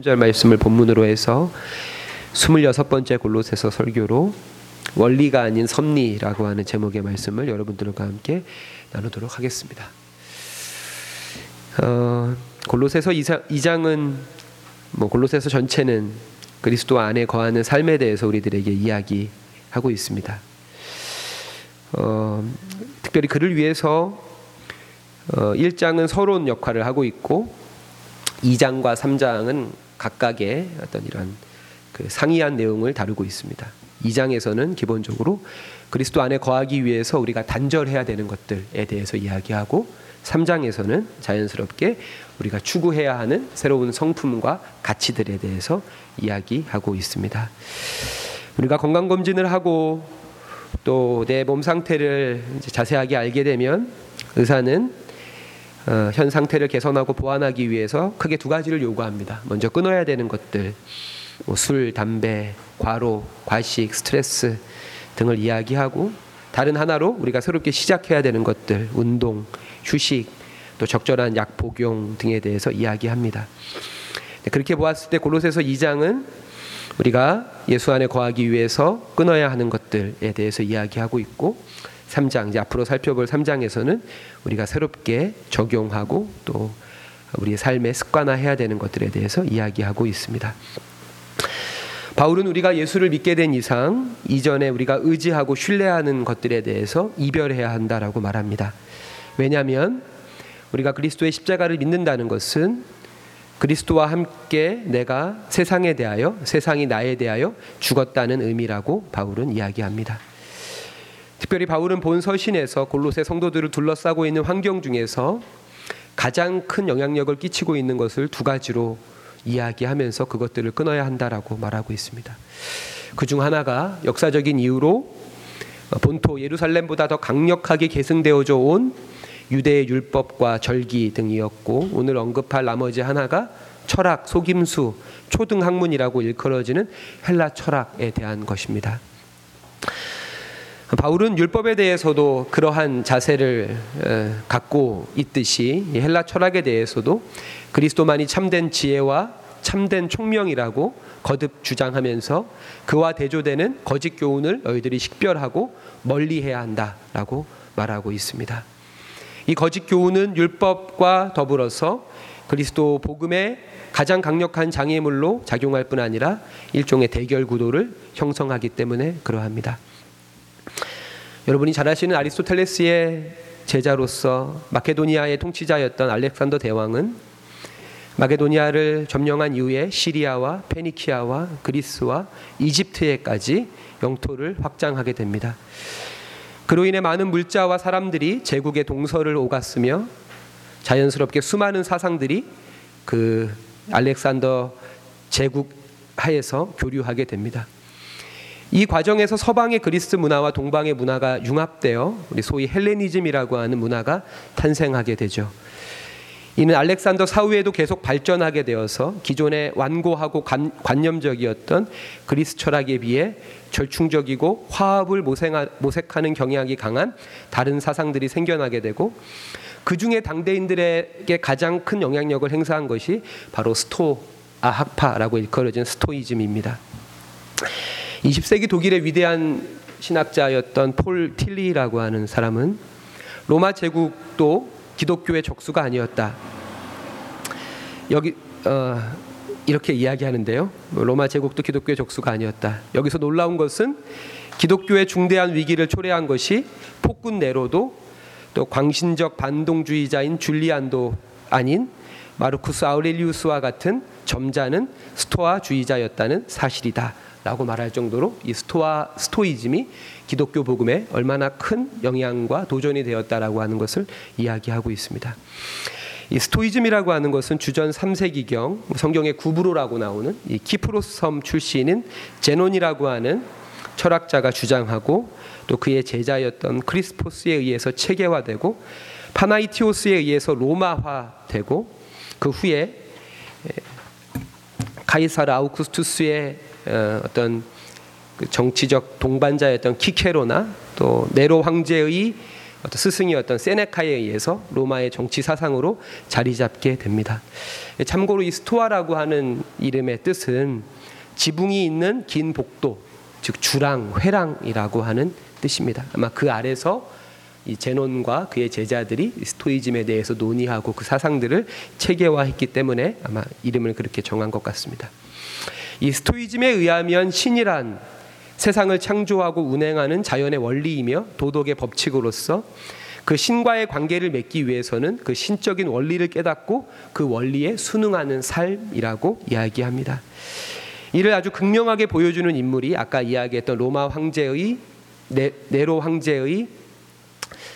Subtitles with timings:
[0.00, 1.50] 절 말씀을 본문으로 해서
[2.32, 4.32] 26번째 골로새서 설교로
[4.94, 8.44] 원리가 아닌 섭리라고 하는 제목의 말씀을 여러분들과 함께
[8.92, 9.88] 나누도록 하겠습니다.
[11.82, 12.32] 어,
[12.68, 14.14] 골로새서 2장은
[14.92, 16.12] 뭐 골로새서 전체는
[16.60, 20.38] 그리스도 안에 거하는 삶에 대해서 우리들에게 이야기하고 있습니다.
[21.94, 22.48] 어,
[23.02, 24.16] 특별히 그를 위해서
[25.36, 27.52] 어, 1장은 서론 역할을 하고 있고
[28.44, 31.34] 2장과 3장은 각각의 어떤 이런
[31.92, 33.66] 그 상이한 내용을 다루고 있습니다.
[34.04, 35.40] 2장에서는 기본적으로
[35.90, 39.86] 그리스도 안에 거하기 위해서 우리가 단절해야 되는 것들에 대해서 이야기하고
[40.22, 41.98] 3장에서는 자연스럽게
[42.38, 45.82] 우리가 추구해야 하는 새로운 성품과 가치들에 대해서
[46.20, 47.50] 이야기하고 있습니다.
[48.58, 50.04] 우리가 건강 검진을 하고
[50.84, 53.90] 또 내 몸 상태를 자세하게 알게 되면
[54.36, 54.92] 의사는
[55.88, 59.40] 어, 현 상태를 개선하고 보완하기 위해서 크게 두 가지를 요구합니다.
[59.44, 60.74] 먼저 끊어야 되는 것들,
[61.46, 64.58] 뭐 술, 담배, 과로, 과식, 스트레스
[65.16, 66.12] 등을 이야기하고
[66.52, 69.46] 다른 하나로 우리가 새롭게 시작해야 되는 것들, 운동,
[69.82, 70.28] 휴식,
[70.76, 73.46] 또 적절한 약 복용 등에 대해서 이야기합니다.
[74.44, 76.26] 네, 그렇게 보았을 때 골로새서 2장은
[76.98, 81.56] 우리가 예수 안에 거하기 위해서 끊어야 하는 것들에 대해서 이야기하고 있고
[82.08, 84.00] 3장 이제 앞으로 살펴볼 3장에서는
[84.44, 86.70] 우리가 새롭게 적용하고 또
[87.38, 90.54] 우리의 삶에 습관화해야 되는 것들에 대해서 이야기하고 있습니다.
[92.16, 98.72] 바울은 우리가 예수를 믿게 된 이상 이전에 우리가 의지하고 신뢰하는 것들에 대해서 이별해야 한다라고 말합니다.
[99.36, 100.02] 왜냐하면
[100.72, 102.84] 우리가 그리스도의 십자가를 믿는다는 것은
[103.58, 110.18] 그리스도와 함께 내가 세상에 대하여 세상이 나에 대하여 죽었다는 의미라고 바울은 이야기합니다.
[111.38, 115.40] 특별히 바울은 본 서신에서 골로새 성도들을 둘러싸고 있는 환경 중에서
[116.16, 118.98] 가장 큰 영향력을 끼치고 있는 것을 두 가지로
[119.44, 122.36] 이야기하면서 그것들을 끊어야 한다라고 말하고 있습니다.
[123.16, 125.14] 그 중 하나가 역사적인 이유로
[126.02, 128.94] 본토 예루살렘보다 더 강력하게 계승되어져 온
[129.50, 133.48] 유대의 율법과 절기 등이었고 오늘 언급할 나머지 하나가
[133.86, 134.94] 철학, 속임수,
[135.30, 136.90] 초등학문이라고 일컬어지는
[137.26, 139.00] 헬라 철학에 대한 것입니다.
[140.96, 143.76] 바울은 율법에 대해서도 그러한 자세를
[144.48, 147.20] 갖고 있듯이 헬라 철학에 대해서도
[147.72, 152.46] 그리스도만이 참된 지혜와 참된 총명이라고 거듭 주장하면서
[152.86, 157.44] 그와 대조되는 거짓 교훈을 너희들이 식별하고 멀리해야 한다라고
[157.76, 158.64] 말하고 있습니다.
[159.46, 162.06] 이 거짓 교훈은 율법과 더불어서
[162.46, 163.58] 그리스도 복음의
[163.92, 166.40] 가장 강력한 장애물로 작용할 뿐 아니라
[166.72, 169.78] 일종의 대결 구도를 형성하기 때문에 그러합니다.
[171.46, 173.36] 여러분이 잘 아시는 아리스토텔레스의
[173.66, 177.16] 제자로서 마케도니아의 통치자였던 알렉산더 대왕은
[178.16, 182.26] 마케도니아를 점령한 이후에 시리아와 페니키아와 그리스와
[182.58, 183.68] 이집트에까지
[184.02, 185.56] 영토를 확장하게 됩니다.
[186.66, 190.04] 그로 인해 많은 물자와 사람들이 제국의 동서를 오갔으며
[190.82, 192.44] 자연스럽게 수많은 사상들이
[193.04, 193.50] 그
[193.90, 194.74] 알렉산더
[195.30, 195.70] 제국
[196.16, 197.66] 하에서 교류하게 됩니다.
[198.70, 204.22] 이 과정에서 서방의 그리스 문화와 동방의 문화가 융합되어 우리 소위 헬레니즘이라고 하는 문화가
[204.56, 205.50] 탄생하게 되죠.
[206.56, 211.86] 이는 알렉산더 사후에도 계속 발전하게 되어서 기존의 완고하고 관, 념적이었던
[212.26, 213.36] 그리스 철학에 비해
[213.70, 215.22] 절충적이고 화합을
[215.78, 217.14] 모색하는 경향이 강한
[217.50, 219.14] 다른 사상들이 생겨나게 되고
[219.84, 224.18] 그 중에 당대인들에게 가장 큰 영향력을 행사한 것이 바로 스토아
[224.60, 226.76] 학파라고 일컬어진 스토이즘입니다.
[228.24, 229.66] 20세기 독일의 위대한
[230.00, 232.78] 신학자였던 폴 틸리라고 하는 사람은
[233.46, 236.34] 로마 제국도 기독교의 적수가 아니었다.
[238.10, 238.34] 여기
[238.64, 239.00] 어,
[239.66, 240.70] 이렇게 이야기하는데요.
[240.94, 242.80] 로마 제국도 기독교의 적수가 아니었다.
[242.94, 243.96] 여기서 놀라운 것은
[244.58, 246.66] 기독교의 중대한 위기를 초래한 것이
[247.02, 247.94] 폭군 네로도
[248.54, 251.14] 또 광신적 반동주의자인 줄리안도
[251.50, 251.90] 아닌
[252.38, 257.14] 마르쿠스 아우렐리우스와 같은 점잖은 스토아주의자였다는 사실이다.
[257.44, 259.86] 라고 말할 정도로 이 스토아 스토이즘이
[260.26, 264.06] 기독교 복음에 얼마나 큰 영향과 도전이 되었다라고 하는 것을
[264.36, 265.36] 이야기하고 있습니다.
[266.30, 272.04] 이 스토이즘이라고 하는 것은 주전 3세기경 성경의 구브로라고 나오는 이 키프로스 섬 출신인
[272.40, 273.44] 제논이라고 하는
[273.96, 275.30] 철학자가 주장하고
[275.66, 278.80] 또 그의 제자였던 크리스포스에 의해서 체계화되고
[279.34, 281.98] 파나이티오스에 의해서 로마화되고
[282.38, 282.94] 그 후에
[285.06, 287.62] 카이사르 아우구스투스의 어, 어떤
[288.36, 292.34] 그 정치적 동반자였던 키케로나 또 네로 황제의
[292.80, 297.42] 어떤 스승이었던 세네카에 의해서 로마의 정치 사상으로 자리 잡게 됩니다.
[298.06, 300.82] 참고로 이 스토아라고 하는 이름의 뜻은
[301.34, 303.00] 지붕이 있는 긴 복도,
[303.42, 306.04] 즉 주랑, 회랑이라고 하는 뜻입니다.
[306.12, 307.10] 아마 그 아래서
[307.66, 311.66] 이 제논과 그의 제자들이 스토이즘에 대해서 논의하고 그 사상들을
[311.98, 315.10] 체계화했기 때문에 아마 이름을 그렇게 정한 것 같습니다.
[316.00, 317.98] 이 스토이즘에 의하면 신이란
[318.56, 322.64] 세상을 창조하고 운행하는 자연의 원리이며 도덕의 법칙으로서
[323.24, 330.22] 그 신과의 관계를 맺기 위해서는 그 신적인 원리를 깨닫고 그 원리에 순응하는 삶이라고 이야기합니다.
[331.12, 334.78] 이를 아주 극명하게 보여주는 인물이 아까 이야기했던 로마 황제의
[335.28, 336.68] 네, 네로 황제의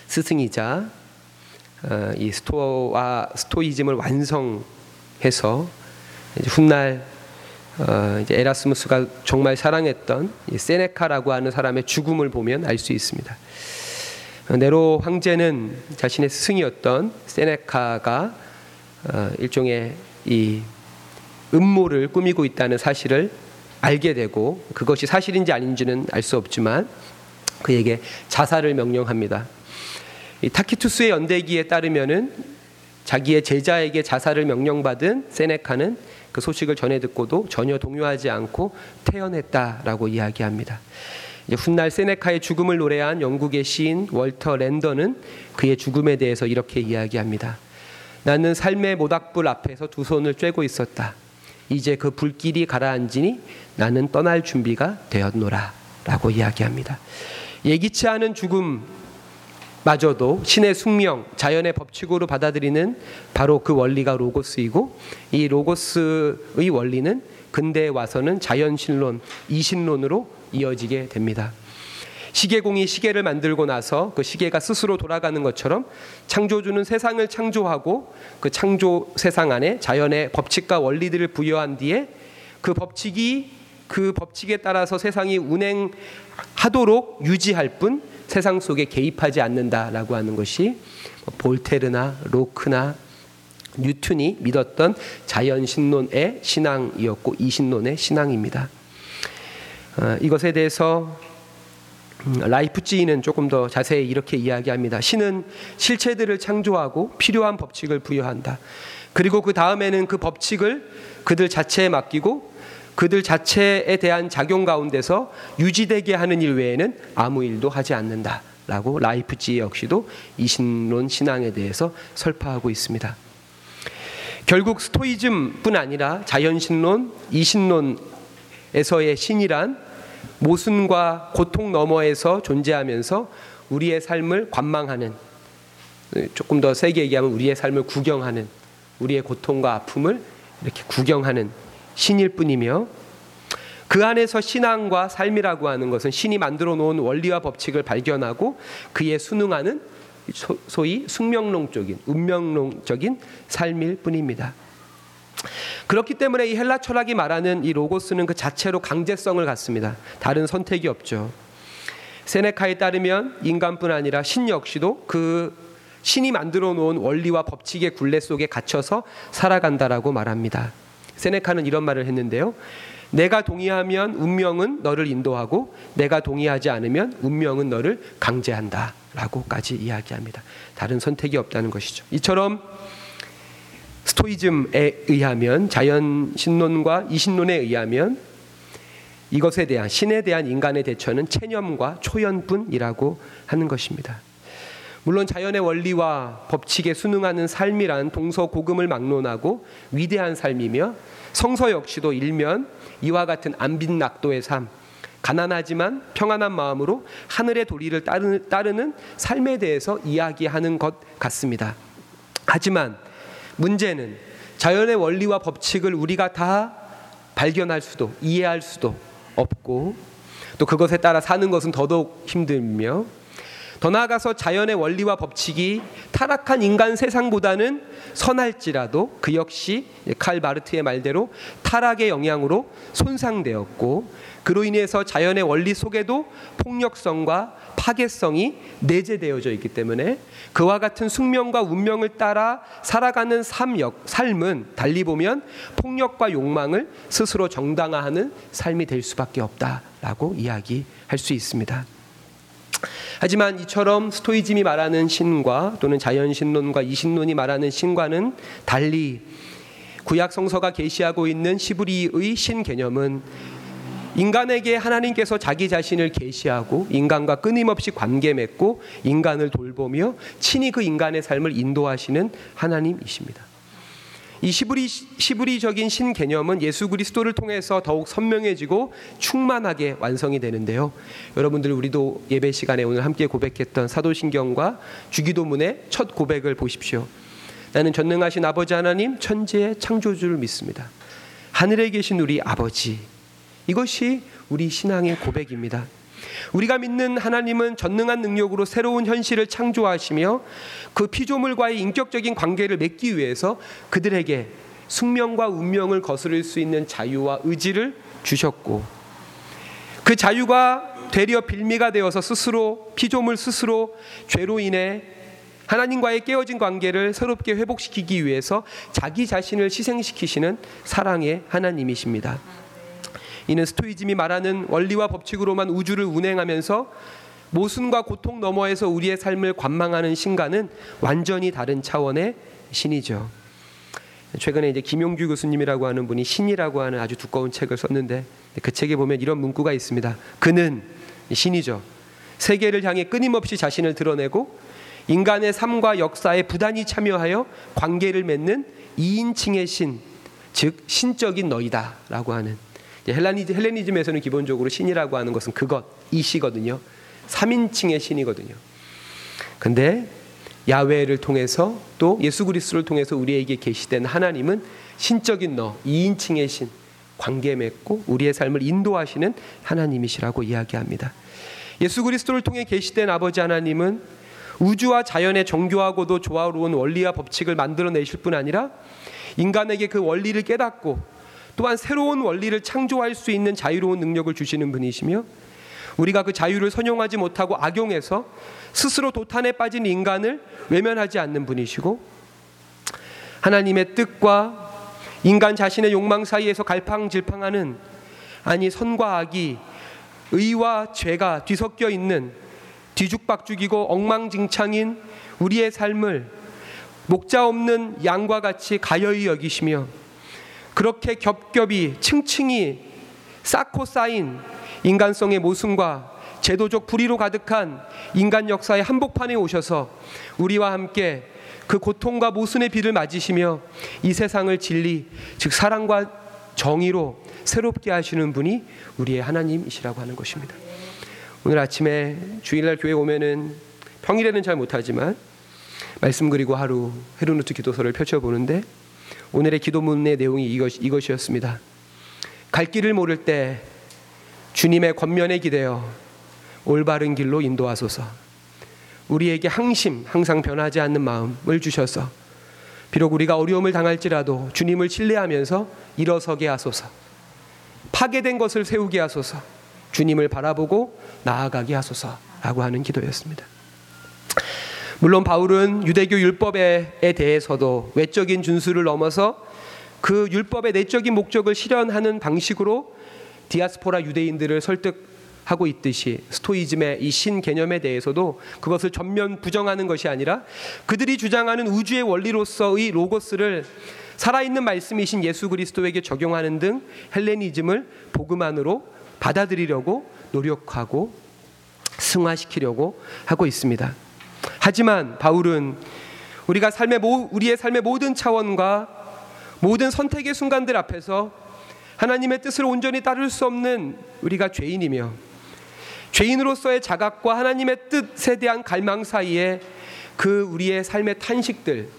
[0.07, 0.89] 스승이자
[1.83, 5.67] 어, 이 스토와 스토이즘을 완성해서
[6.45, 7.05] 훗날
[7.79, 13.35] 어, 이제 에라스무스가 정말 사랑했던 세네카라고 하는 사람의 죽음을 보면 알 수 있습니다.
[14.49, 18.35] 어, 네로 황제는 자신의 스승이었던 세네카가
[19.11, 19.93] 어, 일종의
[20.25, 20.61] 이
[21.53, 23.31] 음모를 꾸미고 있다는 사실을
[23.81, 26.87] 알게 되고 그것이 사실인지 아닌지는 알 수 없지만
[27.63, 29.47] 그에게 자살을 명령합니다.
[30.41, 32.52] 이 타키투스의 연대기에 따르면은
[33.05, 35.97] 자기의 제자에게 자살을 명령받은 세네카는
[36.31, 38.73] 그 소식을 전해 듣고도 전혀 동요하지 않고
[39.05, 40.79] 태어냈다라고 이야기합니다.
[41.57, 45.17] 훗날 세네카의 죽음을 노래한 영국의 시인 월터 랜더는
[45.55, 47.57] 그의 죽음에 대해서 이렇게 이야기합니다.
[48.23, 51.13] 나는 삶의 모닥불 앞에서 두 손을 쬐고 있었다.
[51.69, 53.39] 이제 그 불길이 가라앉으니
[53.75, 55.73] 나는 떠날 준비가 되었노라.
[56.05, 56.99] 라고 이야기합니다.
[57.65, 58.83] 예기치 않은 죽음
[59.85, 62.97] 마저도 신의 숙명, 자연의 법칙으로 받아들이는
[63.33, 64.97] 바로 그 원리가 로고스이고
[65.31, 67.21] 이 로고스의 원리는
[67.51, 69.19] 근대에 와서는 자연신론,
[69.49, 71.51] 이신론으로 이어지게 됩니다.
[72.31, 75.85] 시계공이 시계를 만들고 나서 그 시계가 스스로 돌아가는 것처럼
[76.27, 82.07] 창조주는 세상을 창조하고 그 창조 세상 안에 자연의 법칙과 원리들을 부여한 뒤에
[82.61, 83.51] 그 법칙이
[83.87, 88.01] 그 법칙에 따라서 세상이 운행하도록 유지할 뿐
[88.33, 90.75] 세상 속에 개입하지 않는다라고 하는 것이
[91.37, 92.95] 볼테르나 로크나
[93.77, 94.95] 뉴턴이 믿었던
[95.27, 98.69] 자연 신론의 신앙이었고 이신론의 신앙입니다.
[99.97, 101.15] 어, 이것에 대해서
[102.25, 104.99] 음, 라이프지는 조금 더 자세히 이렇게 이야기합니다.
[104.99, 105.45] 신은
[105.77, 108.57] 실체들을 창조하고 필요한 법칙을 부여한다.
[109.13, 110.89] 그리고 그 다음에는 그 법칙을
[111.23, 112.52] 그들 자체에 맡기고
[112.95, 120.07] 그들 자체에 대한 작용 가운데서 유지되게 하는 일 외에는 아무 일도 하지 않는다라고 라이프지 역시도
[120.37, 123.15] 이신론 신앙에 대해서 설파하고 있습니다.
[124.45, 129.77] 결국 스토이즘뿐 아니라 자연신론, 이신론에서의 신이란
[130.39, 133.31] 모순과 고통 너머에서 존재하면서
[133.69, 135.13] 우리의 삶을 관망하는
[136.35, 138.47] 조금 더 세게 얘기하면 우리의 삶을 구경하는
[138.99, 140.21] 우리의 고통과 아픔을
[140.61, 141.49] 이렇게 구경하는
[141.95, 142.87] 신일 뿐이며
[143.87, 148.57] 그 안에서 신앙과 삶이라고 하는 것은 신이 만들어 놓은 원리와 법칙을 발견하고
[148.91, 149.81] 그에 순응하는
[150.67, 154.53] 소위 숙명론적인 운명론적인 삶일 뿐입니다.
[155.87, 159.95] 그렇기 때문에 이 헬라 철학이 말하는 이 로고스는 그 자체로 강제성을 갖습니다.
[160.19, 161.31] 다른 선택이 없죠.
[162.25, 165.55] 세네카에 따르면 인간뿐 아니라 신 역시도 그
[166.01, 170.71] 신이 만들어 놓은 원리와 법칙의 굴레 속에 갇혀서 살아간다라고 말합니다.
[171.17, 172.53] 세네카는 이런 말을 했는데요.
[173.11, 180.41] 내가 동의하면 운명은 너를 인도하고 내가 동의하지 않으면 운명은 너를 강제한다라고까지 이야기합니다.
[180.75, 182.03] 다른 선택이 없다는 것이죠.
[182.11, 182.59] 이처럼
[184.05, 188.17] 스토이즘에 의하면 자연 신론과 이신론에 의하면
[189.31, 194.21] 이것에 대한 신에 대한 인간의 대처는 체념과 초연뿐이라고 하는 것입니다.
[195.05, 200.95] 물론 자연의 원리와 법칙에 순응하는 삶이란 동서고금을 막론하고 위대한 삶이며
[201.33, 202.67] 성서 역시도 일면
[203.01, 204.69] 이와 같은 안빈 낙도의 삶,
[205.21, 211.75] 가난하지만 평안한 마음으로 하늘의 도리를 따르는 삶에 대해서 이야기하는 것 같습니다.
[212.45, 212.97] 하지만
[213.57, 214.17] 문제는
[214.57, 216.75] 자연의 원리와 법칙을 우리가 다
[217.35, 218.95] 발견할 수도 이해할 수도
[219.35, 219.95] 없고
[220.57, 223.05] 또 그것에 따라 사는 것은 더더욱 힘들며
[223.83, 225.81] 더 나아가서 자연의 원리와 법칙이
[226.13, 229.87] 타락한 인간 세상보다는 선할지라도 그 역시
[230.17, 231.27] 칼 마르트의 말대로
[231.63, 234.07] 타락의 영향으로 손상되었고
[234.43, 240.17] 그로 인해서 자연의 원리 속에도 폭력성과 파괴성이 내재되어져 있기 때문에
[240.53, 245.43] 그와 같은 숙명과 운명을 따라 살아가는 삶은 달리 보면
[245.75, 251.85] 폭력과 욕망을 스스로 정당화하는 삶이 될 수밖에 없다라고 이야기할 수 있습니다.
[253.19, 258.33] 하지만 이처럼 스토이즘이 말하는 신과 또는 자연신론과 이신론이 말하는 신과는
[258.65, 259.21] 달리
[260.03, 263.21] 구약 성서가 계시하고 있는 시브리의 신 개념은
[264.15, 271.57] 인간에게 하나님께서 자기 자신을 계시하고 인간과 끊임없이 관계 맺고 인간을 돌보며 친히 그 인간의 삶을
[271.57, 273.52] 인도하시는 하나님이십니다.
[274.43, 280.91] 이 시브리 시브리적인 신 개념은 예수 그리스도를 통해서 더욱 선명해지고 충만하게 완성이 되는데요.
[281.37, 284.81] 여러분들 우리도 예배 시간에 오늘 함께 고백했던 사도신경과
[285.11, 287.07] 주기도문의 첫 고백을 보십시오.
[287.71, 290.89] 나는 전능하신 아버지 하나님 천지의 창조주를 믿습니다.
[291.53, 292.99] 하늘에 계신 우리 아버지
[293.67, 295.85] 이것이 우리 신앙의 고백입니다.
[296.53, 300.41] 우리가 믿는 하나님은 전능한 능력으로 새로운 현실을 창조하시며
[300.93, 304.47] 그 피조물과의 인격적인 관계를 맺기 위해서 그들에게
[304.87, 308.83] 숙명과 운명을 거스를 수 있는 자유와 의지를 주셨고
[310.03, 313.95] 그 자유가 되려 빌미가 되어서 스스로 피조물 스스로
[314.27, 315.03] 죄로 인해
[315.67, 322.39] 하나님과의 깨어진 관계를 새롭게 회복시키기 위해서 자기 자신을 희생시키시는 사랑의 하나님이십니다.
[323.47, 326.91] 이는 스토이즘이 말하는 원리와 법칙으로만 우주를 운행하면서
[327.51, 330.69] 모순과 고통 너머에서 우리의 삶을 관망하는 신과는
[331.01, 332.35] 완전히 다른 차원의
[332.71, 333.29] 신이죠.
[334.39, 338.25] 최근에 이제 김용규 교수님이라고 하는 분이 신이라고 하는 아주 두꺼운 책을 썼는데
[338.61, 340.17] 그 책에 보면 이런 문구가 있습니다.
[340.39, 340.81] 그는
[341.31, 341.81] 신이죠.
[342.39, 344.59] 세계를 향해 끊임없이 자신을 드러내고
[345.07, 347.45] 인간의 삶과 역사에 부단히 참여하여
[347.75, 348.65] 관계를 맺는
[348.97, 349.99] 2인칭의 신,
[350.53, 352.57] 즉 신적인 너희다라고 하는
[353.07, 356.79] 헬라니즘, 헬레니즘에서는 기본적으로 신이라고 하는 것은 그것, 이시거든요.
[357.27, 358.55] 3인칭의 신이거든요.
[359.59, 360.07] 근데
[360.67, 364.63] 야외를 통해서 또 예수 그리스도를 통해서 우리에게 계시된 하나님은
[364.97, 366.69] 신적인 너, 2인칭의 신,
[367.17, 369.33] 관계 맺고 우리의 삶을 인도하시는
[369.63, 371.13] 하나님이시라고 이야기합니다.
[371.81, 374.01] 예수 그리스도를 통해 계시된 아버지 하나님은
[374.59, 378.69] 우주와 자연의 정교하고도 조화로운 원리와 법칙을 만들어 내실 뿐 아니라
[379.37, 380.99] 인간에게 그 원리를 깨닫고
[381.55, 385.23] 또한 새로운 원리를 창조할 수 있는 자유로운 능력을 주시는 분이시며
[385.97, 388.25] 우리가 그 자유를 선용하지 못하고 악용해서
[388.71, 391.99] 스스로 도탄에 빠진 인간을 외면하지 않는 분이시고
[393.41, 394.71] 하나님의 뜻과
[395.23, 397.77] 인간 자신의 욕망 사이에서 갈팡질팡하는
[398.43, 399.57] 아니 선과 악이
[400.31, 402.33] 의와 죄가 뒤섞여 있는
[402.95, 404.99] 뒤죽박죽이고 엉망진창인
[405.39, 406.29] 우리의 삶을
[407.07, 409.87] 목자 없는 양과 같이 가여이 여기시며
[410.73, 412.79] 그렇게 겹겹이 층층이
[413.43, 414.39] 쌓고 쌓인
[414.83, 416.11] 인간성의 모순과
[416.41, 417.81] 제도적 불의로 가득한
[418.15, 419.89] 인간 역사의 한복판에 오셔서
[420.37, 421.23] 우리와 함께
[421.67, 423.61] 그 고통과 모순의 비를 맞으시며
[424.01, 426.11] 이 세상을 진리, 즉 사랑과
[426.55, 428.63] 정의로 새롭게 하시는 분이
[428.97, 430.53] 우리의 하나님이시라고 하는 것입니다.
[431.45, 433.55] 오늘 아침에 주일날 교회 오면은
[434.01, 435.15] 평일에는 잘 못하지만
[436.01, 438.63] 말씀 그리고 하루 헤르노트 기도서를 펼쳐보는데
[439.33, 441.59] 오늘의 기도문의 내용이 이것, 이것이었습니다.
[442.51, 443.61] 갈 길을 모를 때
[444.53, 445.83] 주님의 권면에 기대어
[446.65, 448.03] 올바른 길로 인도하소서.
[449.09, 452.09] 우리에게 항심, 항상 변하지 않는 마음을 주셔서
[452.91, 456.85] 비록 우리가 어려움을 당할지라도 주님을 신뢰하면서 일어서게 하소서.
[457.91, 459.41] 파괴된 것을 세우게 하소서.
[459.91, 463.45] 주님을 바라보고 나아가게 하소서라고 하는 기도였습니다.
[465.03, 469.45] 물론 바울은 유대교 율법에 대해서도 외적인 준수를 넘어서
[469.99, 472.95] 그 율법의 내적인 목적을 실현하는 방식으로
[473.49, 480.43] 디아스포라 유대인들을 설득하고 있듯이 스토이즘의 이 신 개념에 대해서도 그것을 전면 부정하는 것이 아니라
[480.85, 483.65] 그들이 주장하는 우주의 원리로서의 로고스를
[484.15, 486.81] 살아있는 말씀이신 예수 그리스도에게 적용하는 등
[487.13, 488.87] 헬레니즘을 복음 안으로
[489.19, 491.11] 받아들이려고 노력하고
[491.99, 494.02] 승화시키려고 하고 있습니다.
[494.59, 495.77] 하지만 바울은
[496.47, 498.87] 우리가 삶의 모, 우리의 삶의 모든 차원과
[499.59, 501.31] 모든 선택의 순간들 앞에서
[501.97, 505.11] 하나님의 뜻을 온전히 따를 수 없는 우리가 죄인이며
[506.11, 509.61] 죄인으로서의 자각과 하나님의 뜻에 대한 갈망 사이에
[510.15, 511.89] 그 우리의 삶의 탄식들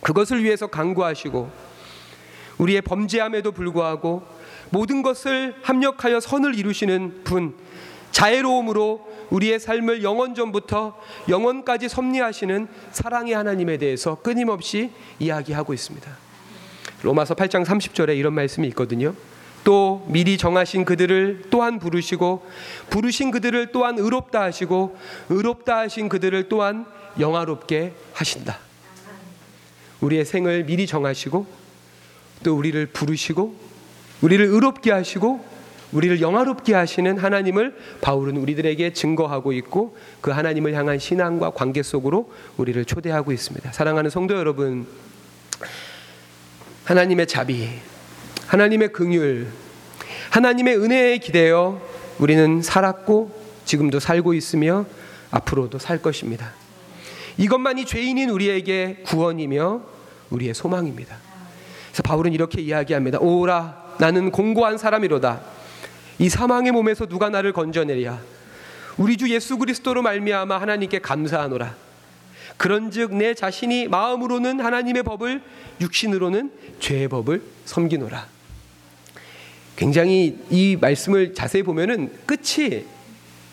[0.00, 1.50] 그것을 위해서 강구하시고
[2.58, 4.26] 우리의 범죄함에도 불구하고
[4.70, 7.54] 모든 것을 합력하여 선을 이루시는 분
[8.16, 16.16] 자애로움으로 우리의 삶을 영원 전부터 영원까지 섭리하시는 사랑의 하나님에 대해서 끊임없이 이야기하고 있습니다.
[17.02, 19.14] 로마서 8장 30절에 이런 말씀이 있거든요.
[19.64, 22.46] 또 미리 정하신 그들을 또한 부르시고
[22.88, 24.96] 부르신 그들을 또한 의롭다 하시고
[25.28, 26.86] 의롭다 하신 그들을 또한
[27.20, 28.58] 영화롭게 하신다.
[30.00, 31.46] 우리의 생을 미리 정하시고
[32.44, 33.54] 또 우리를 부르시고
[34.22, 35.55] 우리를 의롭게 하시고
[35.92, 42.84] 우리를 영화롭게 하시는 하나님을 바울은 우리들에게 증거하고 있고 그 하나님을 향한 신앙과 관계 속으로 우리를
[42.84, 43.72] 초대하고 있습니다.
[43.72, 44.86] 사랑하는 성도 여러분,
[46.84, 47.68] 하나님의 자비,
[48.46, 49.46] 하나님의 긍휼,
[50.30, 51.80] 하나님의 은혜에 기대어
[52.18, 54.86] 우리는 살았고 지금도 살고 있으며
[55.30, 56.52] 앞으로도 살 것입니다.
[57.38, 59.82] 이것만이 죄인인 우리에게 구원이며
[60.30, 61.16] 우리의 소망입니다.
[61.88, 63.18] 그래서 바울은 이렇게 이야기합니다.
[63.18, 65.55] 오라 나는 공고한 사람이로다.
[66.18, 68.18] 이 사망의 몸에서 누가 나를 건져내랴.
[68.96, 71.74] 우리 주 예수 그리스도로 말미암아 하나님께 감사하노라.
[72.56, 75.42] 그런즉 내 자신이 마음으로는 하나님의 법을
[75.80, 78.26] 육신으로는 죄의 법을 섬기노라.
[79.76, 82.86] 굉장히 이 말씀을 자세히 보면은 끝이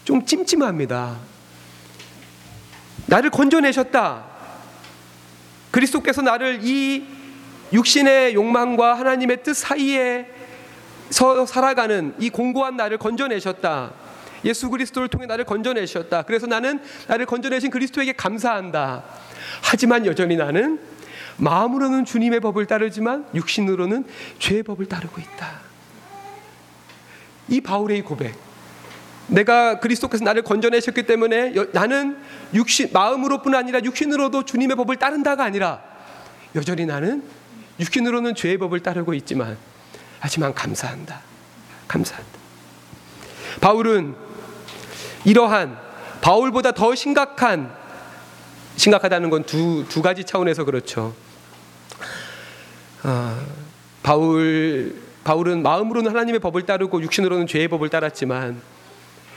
[0.05, 1.17] 좀 찜찜합니다.
[3.08, 4.25] 나를 건져내셨다.
[5.72, 7.03] 그리스도께서 나를 이
[7.74, 10.27] 육신의 욕망과 하나님의 뜻 사이에
[11.13, 13.91] 서 살아가는 이 공고한 나를 건져내셨다.
[14.46, 16.24] 예수 그리스도를 통해 나를 건져내셨다.
[16.24, 19.03] 그래서 나는 나를 건져내신 그리스도에게 감사한다.
[19.62, 20.79] 하지만 여전히 나는
[21.38, 24.05] 마음으로는 주님의 법을 따르지만 육신으로는
[24.39, 25.60] 죄의 법을 따르고 있다.
[27.50, 28.34] 이 바울의 고백.
[29.27, 32.17] 내가 그리스도께서 나를 건져내셨기 때문에 나는
[32.55, 35.82] 육신 마음으로뿐 아니라 육신으로도 주님의 법을 따른다가 아니라
[36.55, 37.24] 여전히 나는
[37.79, 39.58] 육신으로는 죄의 법을 따르고 있지만
[40.24, 41.20] 하지만 감사한다.
[41.86, 42.30] 감사한다.
[43.60, 44.15] 바울은
[45.25, 45.77] 이러한
[46.22, 47.70] 바울보다 더 심각한
[48.77, 51.13] 심각하다는 건 두 두 가지 차원에서 그렇죠.
[53.03, 53.38] 아,
[54.01, 58.62] 바울 바울은 마음으로는 하나님의 법을 따르고 육신으로는 죄의 법을 따랐지만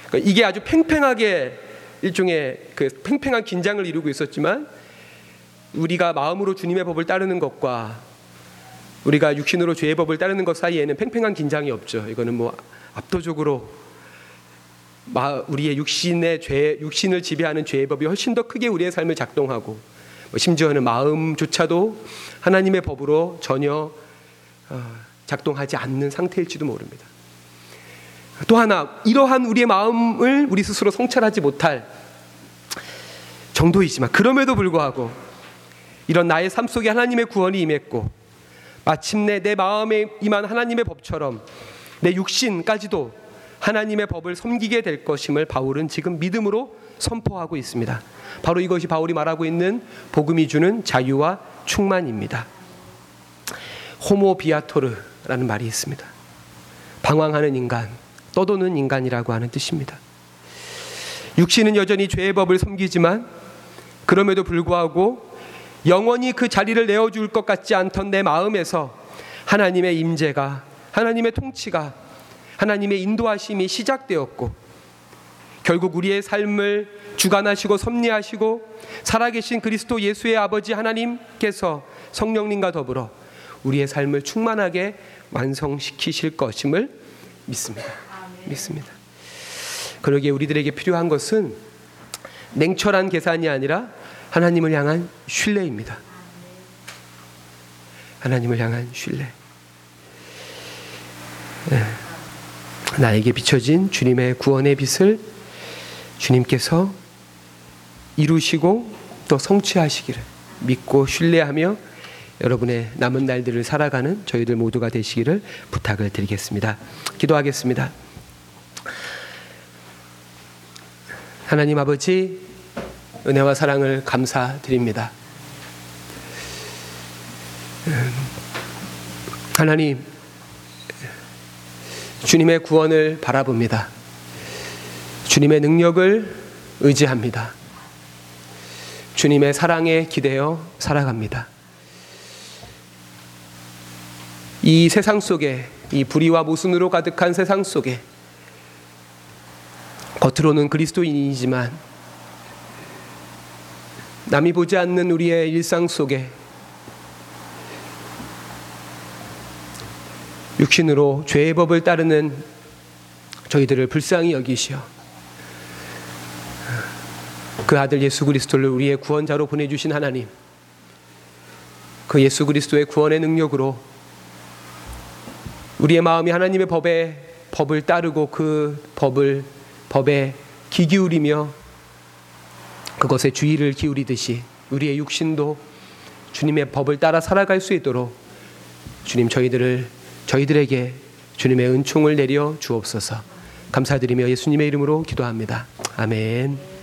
[0.07, 1.59] 그러니까 이게 아주 팽팽하게
[2.03, 4.69] 일종의 그 팽팽한 긴장을 이루고 있었지만
[5.75, 8.06] 우리가 마음으로 주님의 법을 따르는 것과
[9.07, 12.07] 우리가 육신으로 죄의 법을 따르는 것 사이에는 팽팽한 긴장이 없죠.
[12.09, 12.57] 이거는 뭐
[12.95, 13.69] 압도적으로
[15.47, 19.79] 우리의 육신의 죄, 육신을 지배하는 죄의 법이 훨씬 더 크게 우리의 삶을 작동하고
[20.31, 22.05] 뭐 심지어는 마음조차도
[22.41, 23.93] 하나님의 법으로 전혀
[24.69, 24.97] 어,
[25.27, 27.07] 작동하지 않는 상태일지도 모릅니다.
[28.49, 31.87] 또 하나 이러한 우리의 마음을 우리 스스로 성찰하지 못할
[33.53, 35.11] 정도이지만 그럼에도 불구하고
[36.09, 38.11] 이런 나의 삶 속에 하나님의 구원이 임했고
[38.87, 41.43] 마침내 내 마음에 임한 하나님의 법처럼
[42.01, 43.13] 내 육신까지도
[43.59, 48.01] 하나님의 법을 섬기게 될 것임을 바울은 지금 믿음으로 선포하고 있습니다.
[48.43, 52.47] 바로 이것이 바울이 말하고 있는 복음이 주는 자유와 충만입니다.
[54.09, 56.07] 호모 비아토르라는 말이 있습니다.
[57.03, 57.91] 방황하는 인간,
[58.35, 59.99] 떠도는 인간이라고 하는 뜻입니다.
[61.39, 63.27] 육신은 여전히 죄의 법을 섬기지만
[64.07, 65.26] 그럼에도 불구하고
[65.87, 68.97] 영원히 그 자리를 내어줄 것 같지 않던 내 마음에서
[69.45, 71.95] 하나님의 임재가 하나님의 통치가
[72.57, 74.67] 하나님의 인도하심이 시작되었고
[75.63, 83.11] 결국 우리의 삶을 주관하시고 섭리하시고 살아계신 그리스도 예수의 아버지 하나님께서 성령님과 더불어
[83.65, 84.95] 우리의 삶을 충만하게
[85.33, 86.91] 완성시키실 것임을
[87.47, 87.93] 믿습니다.
[88.45, 88.87] 믿습니다.
[90.03, 91.53] 그러기에 우리들에게 필요한 것은
[92.55, 93.91] 냉철한 계산이 아니라
[94.37, 95.97] 하나님을 향한 신뢰입니다.
[98.21, 99.27] 하나님을 향한 신뢰.
[101.71, 101.83] 네.
[102.99, 105.19] 나에게 비춰진 주님의 구원의 빛을
[106.19, 106.93] 주님께서
[108.19, 108.95] 이루시고
[109.27, 110.21] 또 성취하시기를
[110.61, 111.79] 믿고 신뢰하며
[112.43, 116.77] 여러분의 남은 날들을 살아가는 저희들 모두가 되시기를 부탁을 드리겠습니다.
[117.17, 117.91] 기도하겠습니다.
[121.47, 122.46] 하나님 아버지
[123.27, 125.11] 은혜와 사랑을 감사드립니다.
[129.55, 130.05] 하나님
[132.25, 133.89] 주님의 구원을 바라봅니다.
[135.27, 136.37] 주님의 능력을
[136.81, 137.53] 의지합니다.
[139.17, 141.49] 주님의 사랑에 기대어 살아갑니다.
[144.63, 147.99] 이 세상 속에 이 불의와 모순으로 가득한 세상 속에
[150.21, 151.87] 겉으로는 그리스도인이지만
[154.29, 156.29] 남이 보지 않는 우리의 일상 속에
[160.59, 162.35] 육신으로 죄의 법을 따르는
[163.49, 164.83] 저희들을 불쌍히 여기시어
[167.69, 170.27] 그 아들 예수 그리스도를 우리의 구원자로 보내주신 하나님
[172.09, 173.79] 그 예수 그리스도의 구원의 능력으로
[175.79, 179.45] 우리의 마음이 하나님의 법에 법을 따르고 그 법을
[179.89, 180.35] 법에
[180.71, 181.66] 귀 기울이며
[182.99, 185.57] 그것에 주의를 기울이듯이 우리의 육신도
[186.33, 188.15] 주님의 법을 따라 살아갈 수 있도록
[189.05, 189.87] 주님 저희들을
[190.27, 190.93] 저희들에게
[191.37, 193.23] 주님의 은총을 내려 주옵소서.
[193.73, 195.67] 감사드리며 예수님의 이름으로 기도합니다.
[195.97, 196.76] 아멘.